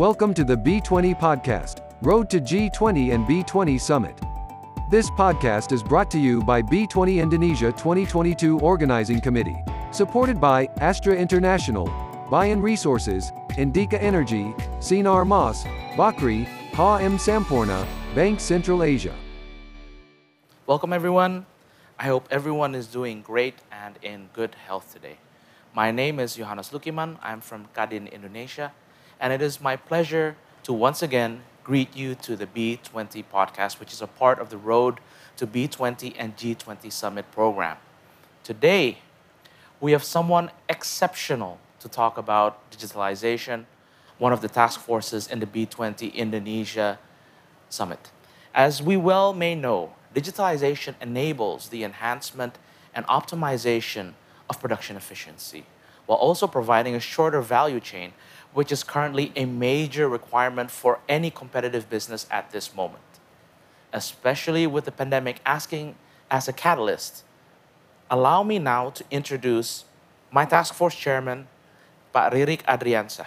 [0.00, 4.18] Welcome to the B20 podcast, Road to G20 and B20 Summit.
[4.90, 11.14] This podcast is brought to you by B20 Indonesia 2022 Organizing Committee, supported by Astra
[11.14, 11.84] International,
[12.30, 15.64] Bayan Resources, Indika Energy, Sinar Mas,
[15.96, 19.14] Bakrie, Ha M Samporna, Bank Central Asia.
[20.66, 21.44] Welcome, everyone.
[21.98, 25.18] I hope everyone is doing great and in good health today.
[25.74, 27.18] My name is Johannes Lukiman.
[27.20, 28.72] I'm from Kadin, Indonesia,
[29.20, 33.92] and it is my pleasure to once again greet you to the B20 podcast, which
[33.92, 34.98] is a part of the Road
[35.36, 37.76] to B20 and G20 Summit program.
[38.42, 38.98] Today,
[39.80, 43.66] we have someone exceptional to talk about digitalization,
[44.18, 46.98] one of the task forces in the B20 Indonesia
[47.68, 48.10] Summit.
[48.54, 52.58] As we well may know, digitalization enables the enhancement
[52.94, 54.14] and optimization
[54.48, 55.64] of production efficiency,
[56.06, 58.12] while also providing a shorter value chain,
[58.52, 63.02] which is currently a major requirement for any competitive business at this moment.
[63.92, 65.94] Especially with the pandemic asking
[66.30, 67.24] as a catalyst,
[68.10, 69.84] allow me now to introduce
[70.30, 71.46] my task force chairman,
[72.12, 73.26] Pak Ririek Adriansyah,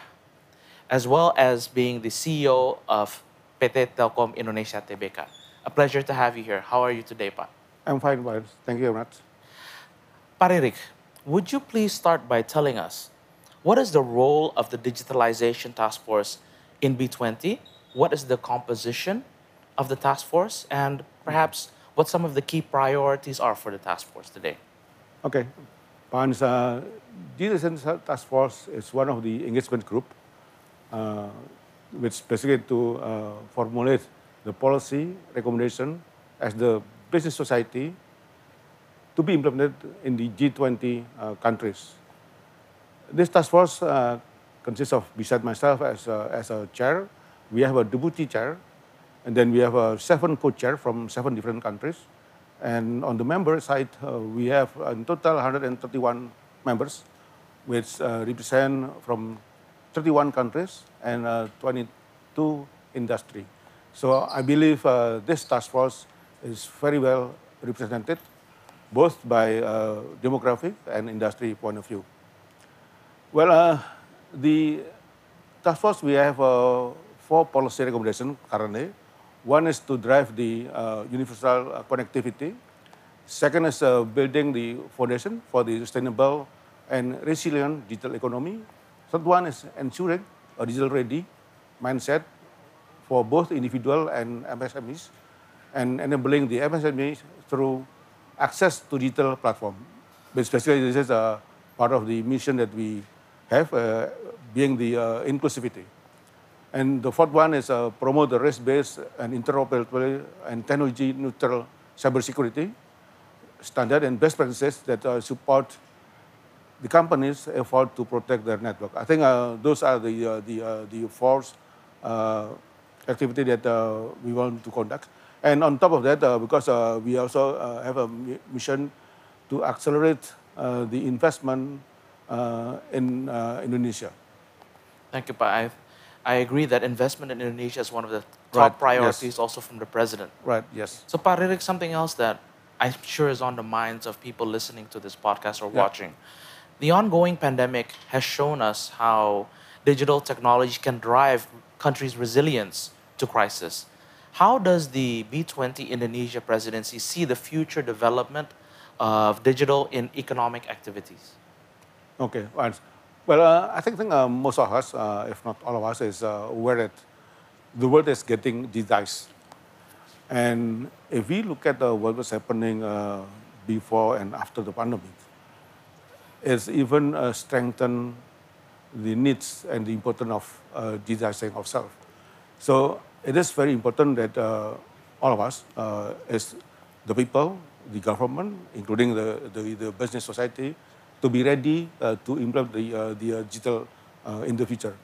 [0.89, 3.23] as well as being the CEO of
[3.59, 5.27] PT Telkom Indonesia Tbk.
[5.65, 6.59] A pleasure to have you here.
[6.59, 7.49] How are you today, Pak?
[7.85, 8.51] I'm fine, Miles.
[8.65, 9.19] Thank you very much.
[10.39, 10.75] Pak Ririek,
[11.25, 13.12] would you please start by telling us
[13.63, 16.37] what is the role of the digitalization task force
[16.81, 17.59] in B20?
[17.93, 19.23] What is the composition
[19.77, 20.67] of the task force?
[20.69, 24.57] And perhaps what some of the key priorities are for the task force today?
[25.23, 25.47] Okay.
[26.11, 26.81] PAN's uh,
[27.39, 30.05] digitalization task force is one of the engagement group,
[30.91, 31.29] uh,
[31.91, 34.01] which basically to uh, formulate
[34.43, 36.03] the policy recommendation
[36.39, 37.95] as the business society
[39.15, 41.93] to be implemented in the G20 uh, countries.
[43.11, 44.19] This task force uh,
[44.63, 47.07] consists of, beside myself as a, as a chair,
[47.51, 48.57] we have a deputy chair,
[49.25, 51.97] and then we have a seven co-chair from seven different countries.
[52.61, 56.31] And on the member side, uh, we have in total 131
[56.65, 57.03] members,
[57.65, 59.37] which uh, represent from
[59.93, 63.45] 31 countries and uh, 22 industry.
[63.93, 66.07] So I believe uh, this task force
[66.43, 68.17] is very well represented,
[68.91, 72.03] both by uh, demographic and industry point of view.
[73.33, 73.81] Well, uh,
[74.29, 74.85] the
[75.65, 78.93] task force, we have uh, four policy recommendations currently.
[79.41, 82.53] One is to drive the uh, universal uh, connectivity.
[83.25, 86.45] Second is uh, building the foundation for the sustainable
[86.93, 88.61] and resilient digital economy.
[89.09, 90.21] Third one is ensuring
[90.59, 91.25] a digital ready
[91.81, 92.21] mindset
[93.09, 95.09] for both individual and MSMEs
[95.73, 97.81] and enabling the MSMEs through
[98.37, 99.73] access to digital platform.
[100.35, 101.41] But especially this is a
[101.81, 103.01] part of the mission that we
[103.53, 104.09] have, uh,
[104.53, 105.85] being the uh, inclusivity.
[106.73, 112.73] And the fourth one is uh, promote the risk-based and interoperable and technology-neutral cybersecurity
[113.61, 115.77] standard and best practices that uh, support
[116.81, 118.91] the companies' effort to protect their network.
[118.95, 121.07] I think uh, those are the uh, the the
[122.03, 122.47] uh,
[123.07, 123.63] activity that
[124.25, 125.07] we want to conduct.
[125.43, 126.67] And on top of that, because
[127.03, 128.07] we also have a
[128.51, 128.91] mission
[129.49, 131.79] to accelerate the investment
[132.91, 134.11] in uh, Indonesia.
[135.11, 135.47] Thank you, Pak.
[136.25, 138.21] I, I agree that investment in Indonesia is one of the
[138.51, 138.79] top Right, yes.
[138.79, 140.31] priorities also from the president.
[140.43, 140.63] Right.
[140.73, 141.03] Yes.
[141.07, 142.39] So, Pak Ririek, something else that
[142.79, 145.81] I'm sure is on the minds of people listening to this podcast or Yeah.
[145.83, 146.13] watching.
[146.79, 149.47] The ongoing pandemic has shown us how
[149.85, 153.85] digital technology can drive countries' resilience to crisis.
[154.41, 158.49] How does the B20 Indonesia presidency see the future development
[158.99, 161.37] of digital in economic activities?
[162.19, 162.47] Okay.
[163.25, 166.01] Well, uh, I think, think uh, most of us, uh, if not all of us,
[166.01, 166.91] is uh, aware that
[167.75, 169.27] the world is getting digitized.
[170.29, 173.23] And if we look at uh, what was happening uh,
[173.65, 175.05] before and after the pandemic,
[176.41, 178.15] it's even uh, strengthened
[178.93, 181.93] the needs and the importance of uh, digitizing ourselves.
[182.59, 184.73] So it is very important that uh,
[185.21, 185.63] all of us,
[186.29, 186.55] as
[187.05, 187.57] the people,
[187.91, 190.75] the government, including the, the, the business society,
[191.23, 193.87] to be ready uh, to implement the, uh, the uh, digital
[194.45, 194.95] in the future.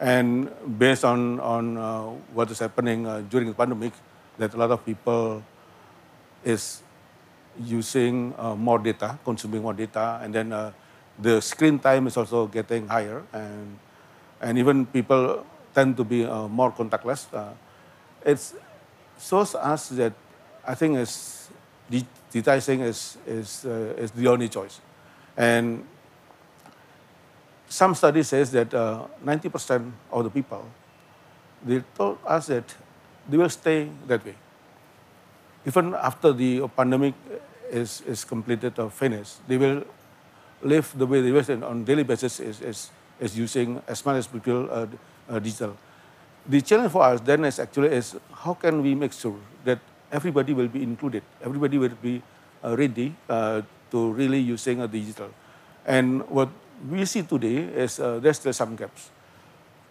[0.00, 1.76] And based on, on
[2.32, 3.92] what is happening during the pandemic,
[4.38, 5.42] that a lot of people
[6.44, 6.82] is
[7.60, 10.72] using uh, more data, consuming more data, and then uh,
[11.18, 13.78] the screen time is also getting higher, and
[14.40, 17.26] and even people tend to be uh, more contactless.
[18.24, 18.40] It
[19.20, 20.12] shows us that
[20.66, 21.48] I think is
[21.90, 24.80] digitizing is is is the only choice,
[25.36, 25.84] and
[27.68, 30.64] some study says that uh, 90% of the people
[31.64, 32.74] they told us that
[33.28, 34.34] they will stay that way.
[35.66, 37.14] Even after the pandemic
[37.70, 39.82] is, is completed or finished, they will
[40.62, 44.26] live the way they were on daily basis is, is, is using as much as
[44.26, 44.86] possible uh,
[45.28, 45.76] uh, digital.
[46.46, 49.78] The challenge for us then is actually is how can we make sure that
[50.12, 52.22] everybody will be included, everybody will be
[52.62, 53.62] uh, ready uh,
[53.94, 55.30] to really using a digital.
[55.86, 56.50] And what
[56.90, 59.14] we see today is uh, there's still some gaps.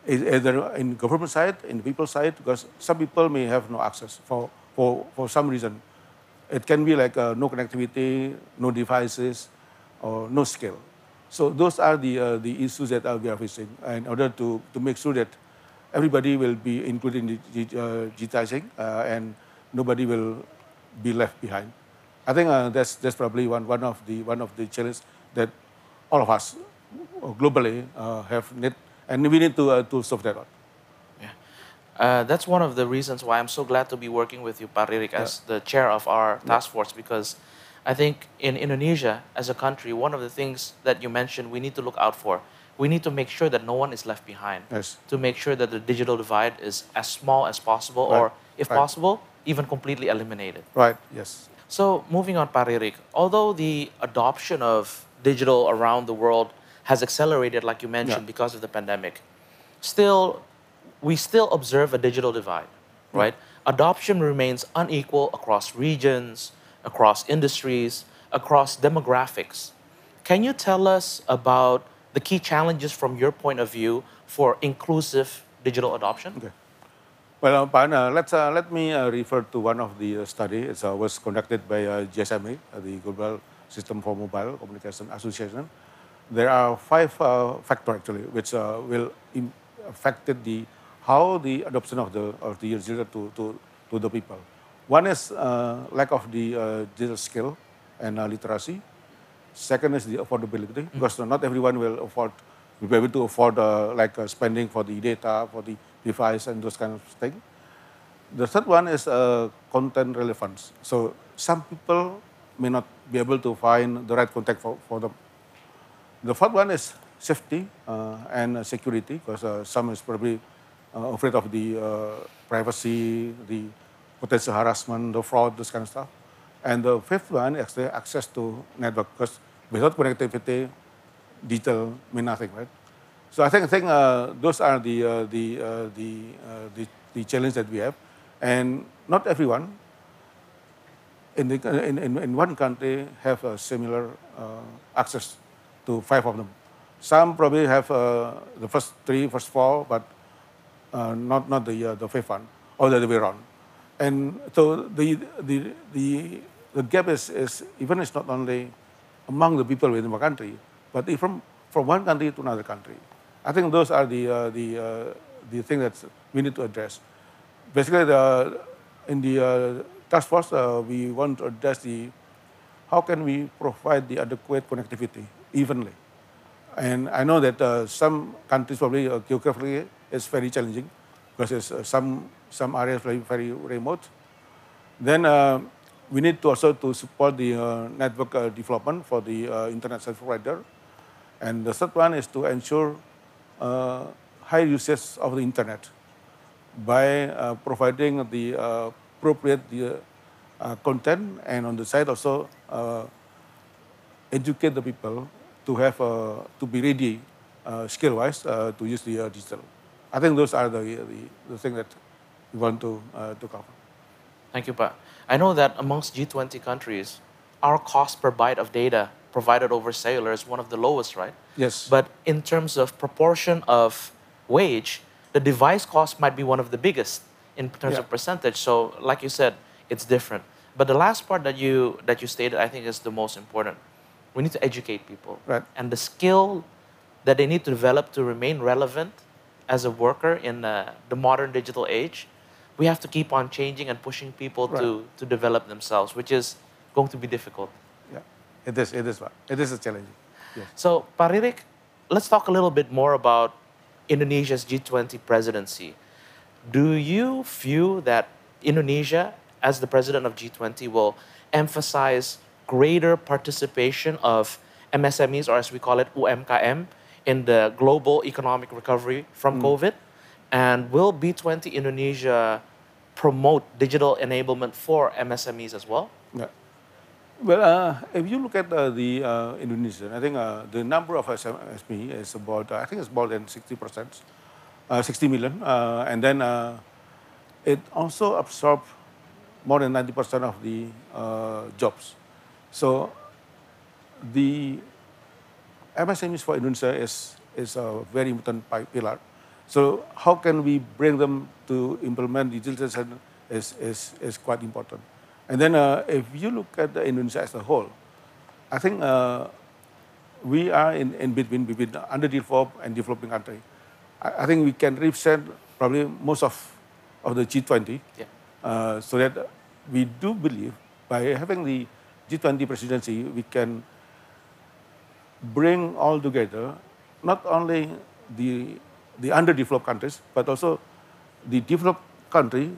[0.06, 4.20] Either in government side, in the people side, because some people may have no access
[4.28, 5.82] for, for, for some reason.
[6.52, 9.48] It can be like uh, no connectivity, no devices,
[10.02, 10.76] or no skill.
[11.30, 14.62] So those are the, uh, the issues that uh, we are facing in order to,
[14.74, 15.30] to make sure that
[15.94, 19.34] everybody will be included in the, uh, digitizing uh, and
[19.72, 20.44] nobody will
[21.02, 21.72] be left behind.
[22.26, 25.04] I think uh, that's, that's probably one, one, of the, one of the challenges
[25.34, 25.50] that
[26.10, 26.56] all of us
[27.22, 27.86] uh, globally
[28.30, 28.76] have need,
[29.08, 30.46] and we need to, to solve that one.
[31.98, 34.68] Uh, that's one of the reasons why I'm so glad to be working with you,
[34.68, 35.56] Pak Ririek, as yeah.
[35.56, 37.36] the chair of our task force, because
[37.86, 41.60] I think in Indonesia, as a country, one of the things that you mentioned we
[41.60, 42.42] need to look out for,
[42.78, 44.64] we need to make sure that no one is left behind.
[44.72, 44.98] Yes.
[45.10, 48.20] To make sure that the digital divide is as small as possible, right.
[48.20, 48.78] or if right.
[48.78, 50.64] possible, even completely eliminated.
[50.74, 51.48] Right, yes.
[51.74, 56.54] So, moving on, Pak Ririek, although the adoption of digital around the world
[56.84, 58.34] has accelerated, like you mentioned, yeah.
[58.34, 59.22] because of the pandemic,
[59.82, 60.44] still
[61.02, 62.68] we still observe a digital divide,
[63.12, 63.34] right?
[63.66, 66.52] Adoption remains unequal across regions,
[66.84, 69.72] across industries, across demographics.
[70.24, 75.44] Can you tell us about the key challenges from your point of view for inclusive
[75.64, 76.36] digital adoption?
[76.38, 76.52] Okay.
[77.44, 80.80] Well, uh, uh, let's, uh, let me uh, refer to one of the uh, studies.
[80.80, 85.70] It uh, was conducted by GSMA, the Global System for Mobile Communication Association.
[86.32, 89.12] There are five factors actually which will
[89.90, 90.64] affect the
[91.02, 93.60] how the adoption of the of the digital to, to,
[93.92, 94.40] to the people.
[94.88, 97.58] One is uh, lack of the uh, digital skill
[98.00, 98.82] and uh, literacy.
[99.52, 100.94] Second is the affordability mm.
[100.94, 102.32] because not everyone will afford
[102.82, 106.48] will be able to afford uh, like uh, spending for the data, for the device,
[106.48, 107.42] and those kind of things.
[108.36, 110.74] The third one is uh, content relevance.
[110.82, 112.22] So some people
[112.58, 115.14] may not be able to find the right content for, for them.
[116.24, 120.40] The fourth one is safety and security because some is probably
[120.96, 123.66] uh, afraid of the uh, privacy, the
[124.20, 126.08] potential harassment, the fraud, this kind of stuff.
[126.64, 129.40] And the fifth one is the access to network, because
[129.72, 130.70] without connectivity,
[131.48, 132.68] digital mean nothing, right?
[133.32, 136.12] So I think I think uh, those are the uh, the, uh, the,
[136.46, 137.96] uh, the the challenge that we have,
[138.42, 139.74] and not everyone
[141.36, 144.10] in the in, in, in one country have a similar
[144.96, 145.38] access
[145.86, 146.50] to five of them.
[147.00, 150.06] Some probably have the first three, first four, but
[150.94, 152.48] uh, not not the uh, the fifth one,
[152.78, 153.42] or the other way around.
[154.00, 156.40] And so the the the
[156.74, 158.72] the gap is, is even it's not only
[159.28, 160.58] among the people within one country,
[160.94, 161.42] but from
[161.74, 162.96] from one country to another country.
[163.44, 165.14] I think those are the uh, the uh,
[165.52, 165.98] the thing that
[166.32, 167.02] we need to address.
[167.74, 168.62] Basically, the,
[169.08, 172.10] in the uh, task force, uh, we want to address the
[172.90, 175.92] how can we provide the adequate connectivity evenly.
[176.78, 180.90] And I know that uh, some countries probably geographically is very challenging
[181.36, 184.08] because uh, some some areas very very remote.
[185.02, 185.26] Then
[186.14, 190.02] we need to also to support the uh, network uh, development for the uh, internet
[190.02, 190.64] service provider,
[191.44, 192.96] and the third one is to ensure
[193.60, 194.08] uh,
[194.42, 195.90] high usage of the internet
[196.88, 200.00] by uh, providing the uh, appropriate the,
[200.82, 202.48] content and on the side also
[204.32, 205.28] educate the people
[205.66, 207.20] to have uh, to be ready
[207.66, 209.60] uh, skill wise uh, to use the digital.
[210.12, 211.20] I think those are the the,
[211.50, 211.92] the things that
[212.54, 213.02] we want to
[213.40, 213.72] to cover.
[214.52, 214.94] Thank you, Pa.
[215.28, 217.20] I know that amongst G20 countries,
[217.62, 221.34] our cost per byte of data provided over cellular is one of the lowest, right?
[221.58, 221.90] Yes.
[221.90, 224.12] But in terms of proportion of
[224.48, 225.02] wage,
[225.34, 227.24] the device cost might be one of the biggest
[227.58, 228.00] in terms yeah.
[228.00, 228.58] of percentage.
[228.58, 229.56] So, like you said,
[229.90, 230.44] it's different.
[230.78, 233.78] But the last part that you that you stated, I think, is the most important
[234.34, 235.40] we need to educate people.
[235.46, 235.64] Right.
[235.76, 236.64] And the skill
[237.26, 239.14] that they need to develop to remain relevant
[239.70, 242.28] as a worker in uh, the modern digital age,
[242.78, 244.82] we have to keep on changing and pushing people right.
[244.82, 246.56] to, to develop themselves, which is
[246.94, 247.70] going to be difficult.
[248.66, 248.94] It is.
[248.94, 249.22] It is.
[249.50, 250.08] It is a challenge.
[250.56, 250.68] Yes.
[250.76, 251.58] So, Pak Ririek,
[252.10, 253.54] let's talk a little bit more about
[254.08, 255.96] Indonesia's G20 presidency.
[256.72, 258.30] Do you feel that
[258.62, 261.16] Indonesia, as the president of G20, will
[261.52, 264.60] emphasize greater participation of
[264.94, 266.88] MSMEs, or as we call it, UMKM,
[267.26, 269.64] in the global economic recovery from mm.
[269.64, 269.94] COVID?
[270.52, 272.62] And will B20 Indonesia
[273.16, 276.10] promote digital enablement for MSMEs as well?
[276.34, 276.48] Yeah.
[277.44, 281.26] Well, uh, if you look at uh, the uh, I think uh, the number of
[281.28, 284.22] SME is about, uh, I think it's more than 60 percent,
[284.90, 285.62] uh, 60 million.
[285.62, 286.40] and then
[287.66, 288.88] it also absorbs
[289.66, 290.88] more than 90 percent of the
[291.76, 292.16] jobs.
[292.72, 293.12] So
[294.32, 294.80] the
[295.98, 299.20] MSMEs for Indonesia is, is a very important pillar.
[299.68, 303.20] So how can we bring them to implement digitalization
[303.50, 305.02] is, is, is quite important.
[305.50, 307.90] And then uh, if you look at Indonesia as a whole,
[308.72, 309.48] I think uh,
[310.44, 313.62] we are in, in between, between underdeveloped and developing country.
[314.22, 316.56] I, I, think we can represent probably most of,
[317.24, 318.00] of the G20.
[318.18, 318.26] Yeah.
[318.64, 319.50] Uh, so that
[319.92, 320.74] we do believe
[321.10, 321.86] by having the
[322.30, 323.84] G20 presidency, we can
[325.44, 326.76] bring all together
[327.22, 327.90] not only
[328.38, 328.80] the,
[329.20, 330.80] the underdeveloped countries, but also
[331.46, 332.72] the developed country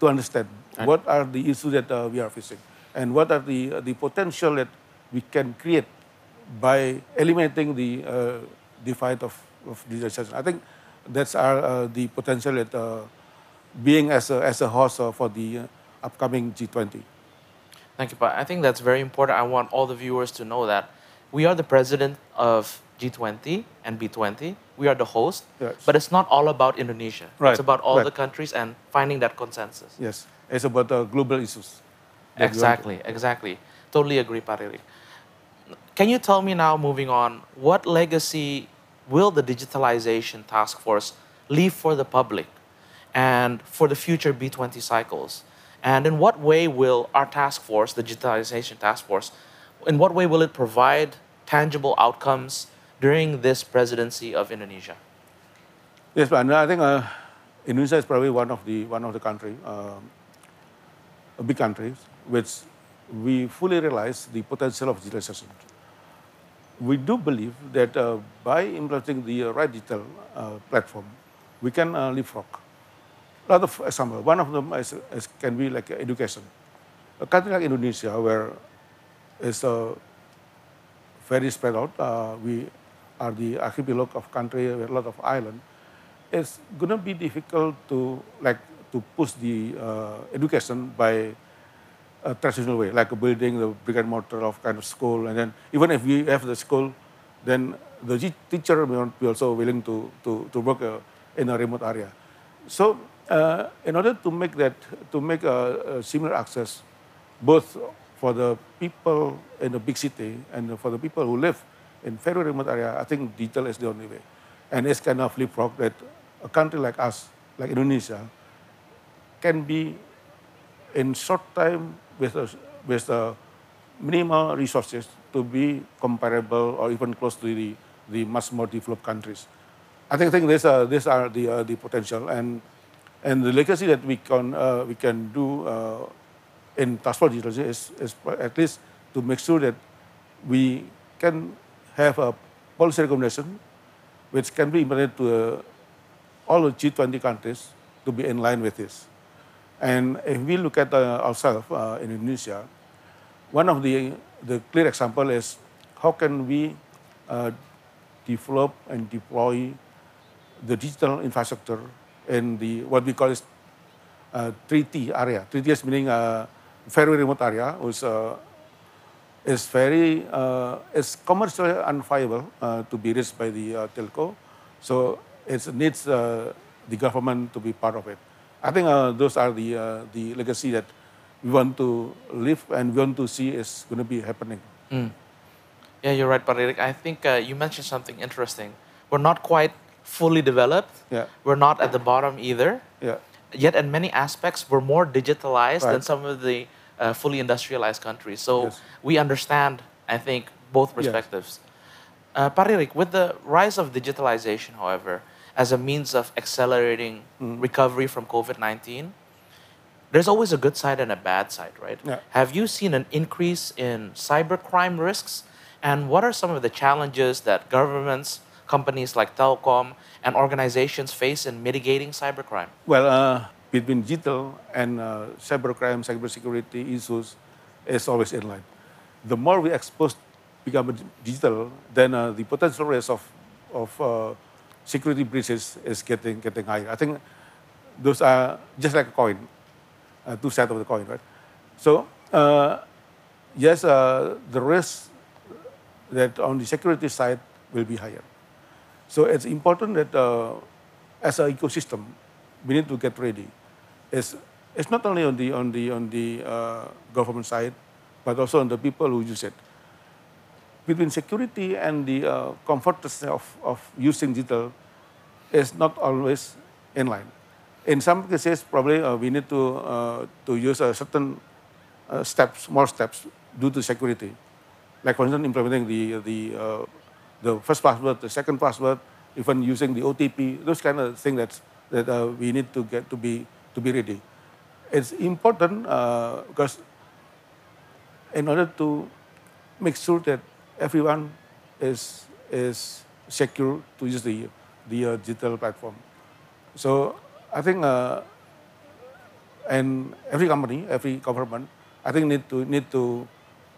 [0.00, 0.48] to understand
[0.84, 2.58] what are the issues that uh, we are facing
[2.94, 4.68] and what are the, uh, the potential that
[5.12, 5.84] we can create
[6.60, 8.38] by eliminating the uh,
[8.84, 9.34] divide of,
[9.66, 10.32] of digitalization.
[10.32, 10.62] I think
[11.08, 13.00] that's our, uh, the potential that uh,
[13.82, 15.60] being as a, as a host uh, for the
[16.02, 17.02] upcoming G20.
[17.96, 18.34] Thank you, Pak.
[18.36, 19.38] I think that's very important.
[19.38, 20.90] I want all the viewers to know that
[21.32, 24.56] we are the president of G20 and B20.
[24.76, 25.74] We are the host, yes.
[25.86, 27.28] but it's not all about Indonesia.
[27.38, 27.52] Right.
[27.52, 28.04] It's about all right.
[28.04, 29.96] the countries and finding that consensus.
[29.98, 31.80] Yes, it's about uh, global issues.
[32.36, 33.58] Exactly, exactly.
[33.90, 34.80] Totally agree, Pak Ririek.
[35.94, 38.68] Can you tell me now, moving on, what legacy
[39.08, 41.14] will the digitalization task force
[41.48, 42.46] leave for the public
[43.14, 45.42] and for the future B20 cycles?
[45.82, 49.32] And in what way will our task force, the digitalization task force,
[49.86, 52.68] in what way will it provide tangible outcomes
[53.00, 54.96] during this presidency of Indonesia?
[56.14, 57.02] Yes, but I think uh,
[57.66, 60.00] Indonesia is probably one of the one of the country, uh,
[61.44, 62.66] big countries, which
[63.12, 65.46] we fully realize the potential of digitalization.
[66.80, 71.06] We do believe that uh, by implementing the right digital uh, platform,
[71.60, 72.46] we can uh, leapfrog.
[73.48, 74.22] A lot of example.
[74.22, 76.42] One of them is, is, can be like education.
[77.20, 78.52] A country like Indonesia, where
[79.40, 79.94] it's uh,
[81.26, 81.90] very spread out,
[82.42, 82.68] we
[83.20, 85.60] are the archipelago of country a lot of island,
[86.32, 88.58] it's going to be difficult to like
[88.92, 91.34] to push the uh, education by
[92.24, 95.54] a traditional way, like building the brick and mortar of kind of school, and then
[95.72, 96.92] even if we have the school,
[97.44, 100.98] then the teacher will be also willing to to, to work uh,
[101.36, 102.10] in a remote area.
[102.66, 102.98] So
[103.30, 104.74] uh, in order to make that
[105.12, 106.82] to make a, a similar access,
[107.40, 107.76] both
[108.18, 111.62] for the people in the big city and for the people who live
[112.04, 114.20] in very remote area, I think digital is the only way.
[114.70, 115.92] And it's kind of leapfrog that
[116.42, 117.28] a country like us,
[117.58, 118.28] like Indonesia,
[119.40, 119.96] can be
[120.94, 122.48] in short time with a,
[122.86, 123.34] with a
[124.00, 127.74] minimal resources to be comparable or even close to the,
[128.08, 129.46] the much more developed countries.
[130.10, 132.62] I think, I think these are, these are the, uh, the potential and,
[133.22, 136.06] and the legacy that we can, uh, we can do uh,
[136.76, 138.80] in force digitalization is, is at least
[139.12, 139.74] to make sure that
[140.46, 140.84] we
[141.18, 141.56] can
[141.98, 142.34] have a
[142.78, 143.58] policy recommendation
[144.30, 145.62] which can be implemented to uh,
[146.46, 147.68] all the G20 countries
[148.04, 149.06] to be in line with this.
[149.80, 152.66] And if we look at uh, ourselves uh, in Indonesia,
[153.50, 154.12] one of the,
[154.42, 155.56] the clear example is
[155.98, 156.74] how can we
[157.28, 157.50] uh,
[158.26, 159.72] develop and deploy
[160.66, 161.80] the digital infrastructure
[162.28, 163.42] in the what we call is
[164.34, 165.46] uh, 3T area.
[165.50, 166.46] 3T is meaning uh,
[166.86, 168.36] very remote area, uh,
[169.48, 174.36] is very uh, is commercially unviable uh, to be reached by the uh, telco.
[174.80, 176.52] So it needs uh,
[176.88, 178.18] the government to be part of it.
[178.62, 180.84] I think uh, those are the uh, the legacy that
[181.42, 184.60] we want to live and we want to see is going to be happening.
[184.92, 185.10] Mm.
[186.02, 188.74] Yeah, you're right, Pak I think you mentioned something interesting.
[189.10, 189.72] We're not quite
[190.04, 190.94] fully developed.
[191.10, 191.26] Yeah.
[191.42, 192.80] We're not at the bottom either.
[193.00, 193.18] Yeah.
[193.52, 195.92] Yet, in many aspects, we're more digitalized right.
[195.92, 196.66] than some of the
[196.98, 198.40] uh, fully industrialized countries.
[198.40, 198.80] So yes.
[199.02, 201.60] we understand, I think, both perspectives.
[201.62, 201.70] Yes.
[202.34, 205.22] Uh, Pak Ririek, with the rise of digitalization, however,
[205.56, 207.60] as a means of accelerating mm.
[207.60, 209.12] recovery from COVID 19,
[210.12, 211.98] there's always a good side and a bad side, right?
[212.04, 212.20] Yeah.
[212.30, 215.42] Have you seen an increase in cybercrime risks?
[215.82, 221.44] And what are some of the challenges that governments, companies like Telkom, and organizations face
[221.44, 222.68] in mitigating cybercrime?
[222.86, 227.36] Well, uh, between digital and uh, cybercrime, cybersecurity issues
[227.86, 228.64] is always in line.
[229.24, 230.16] The more we expose
[230.64, 233.22] become digital, then uh, the potential risk of,
[233.72, 234.34] of uh,
[234.84, 236.88] security breaches is getting getting higher.
[236.88, 237.20] I think
[237.98, 239.36] those are just like a coin,
[240.26, 241.20] uh, two sides of the coin, right?
[241.76, 242.84] So uh,
[243.56, 245.10] yes, uh, the risk
[246.10, 247.40] that on the security side
[247.72, 248.24] will be higher.
[249.08, 250.56] So it's important that uh,
[251.22, 252.04] as an ecosystem,
[252.64, 253.48] we need to get ready.
[254.10, 254.36] It's,
[254.74, 257.74] it's not only on the on the on the uh, government side,
[258.24, 259.52] but also on the people who use it.
[260.86, 264.72] Between security and the uh, comfort of, of using digital
[265.52, 266.56] is not always
[266.94, 267.28] in line.
[267.84, 271.40] In some cases, probably uh, we need to uh, to use a certain
[272.08, 273.26] uh, steps, more steps
[273.58, 274.32] due to security.
[275.04, 276.82] Like for instance, implementing the the uh,
[277.42, 278.98] the first password, the second password,
[279.36, 281.52] even using the OTP, those kind of things that
[281.90, 283.46] that uh, we need to get to be
[283.78, 284.18] to be ready.
[284.90, 286.82] It's important uh, because
[288.34, 289.06] in order to
[289.78, 290.42] make sure that
[290.82, 291.30] everyone
[291.78, 294.50] is is secure to use the
[294.90, 295.94] the uh, digital platform.
[296.74, 297.14] So
[297.54, 298.26] I think, uh,
[299.70, 301.68] and every company, every government,
[302.02, 303.28] I think need to need to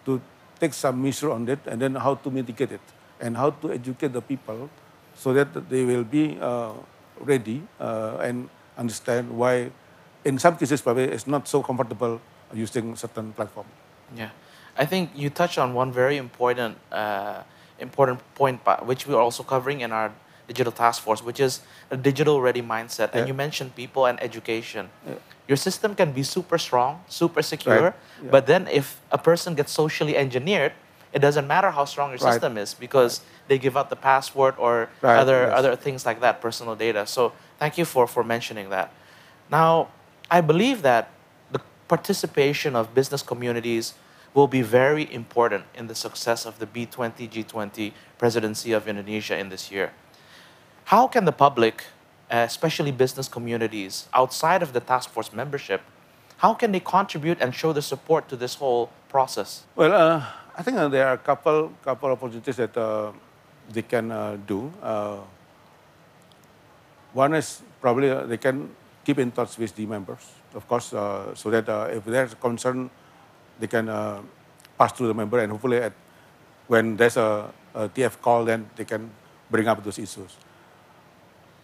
[0.08, 0.22] to
[0.62, 2.84] take some measure on that and then how to mitigate it,
[3.20, 4.70] and how to educate the people,
[5.12, 6.72] so that they will be uh,
[7.20, 9.68] ready uh, and understand why,
[10.24, 12.20] in some cases, probably it's not so comfortable
[12.52, 13.66] using certain platform.
[14.16, 14.30] Yeah,
[14.76, 17.42] I think you touched on one very important uh,
[17.78, 20.12] important point, which we are also covering in our
[20.48, 21.60] digital task force, which is
[21.90, 23.08] a digital ready mindset.
[23.10, 23.18] Yeah.
[23.18, 24.90] And you mentioned people and education.
[25.06, 25.14] Yeah.
[25.48, 27.94] Your system can be super strong, super secure, right.
[28.22, 28.30] yeah.
[28.30, 30.72] but then if a person gets socially engineered,
[31.12, 32.32] it doesn't matter how strong your right.
[32.32, 33.48] system is because right.
[33.48, 35.58] they give out the password or other yes.
[35.58, 37.06] other things like that, personal data.
[37.06, 38.92] So thank you for for mentioning that.
[39.50, 39.88] Now,
[40.30, 41.10] I believe that
[41.50, 43.94] the participation of business communities
[44.32, 49.48] will be very important in the success of the B20 G20 presidency of Indonesia in
[49.48, 49.92] this year.
[50.84, 51.84] How can the public,
[52.30, 55.82] especially business communities outside of the task force membership,
[56.38, 59.64] how can they contribute and show their support to this whole process?
[59.74, 60.24] Well, uh,
[60.56, 63.12] I think uh, there are a couple couple opportunities that uh,
[63.68, 64.72] they can uh, do.
[64.82, 65.18] Uh,
[67.12, 68.70] one is probably uh, they can
[69.04, 72.90] keep in touch with the members, of course, so that if there's concern,
[73.58, 73.86] they can
[74.78, 75.92] pass through the member, and hopefully, at,
[76.66, 79.10] when there's a, a TF call, then they can
[79.50, 80.36] bring up those issues.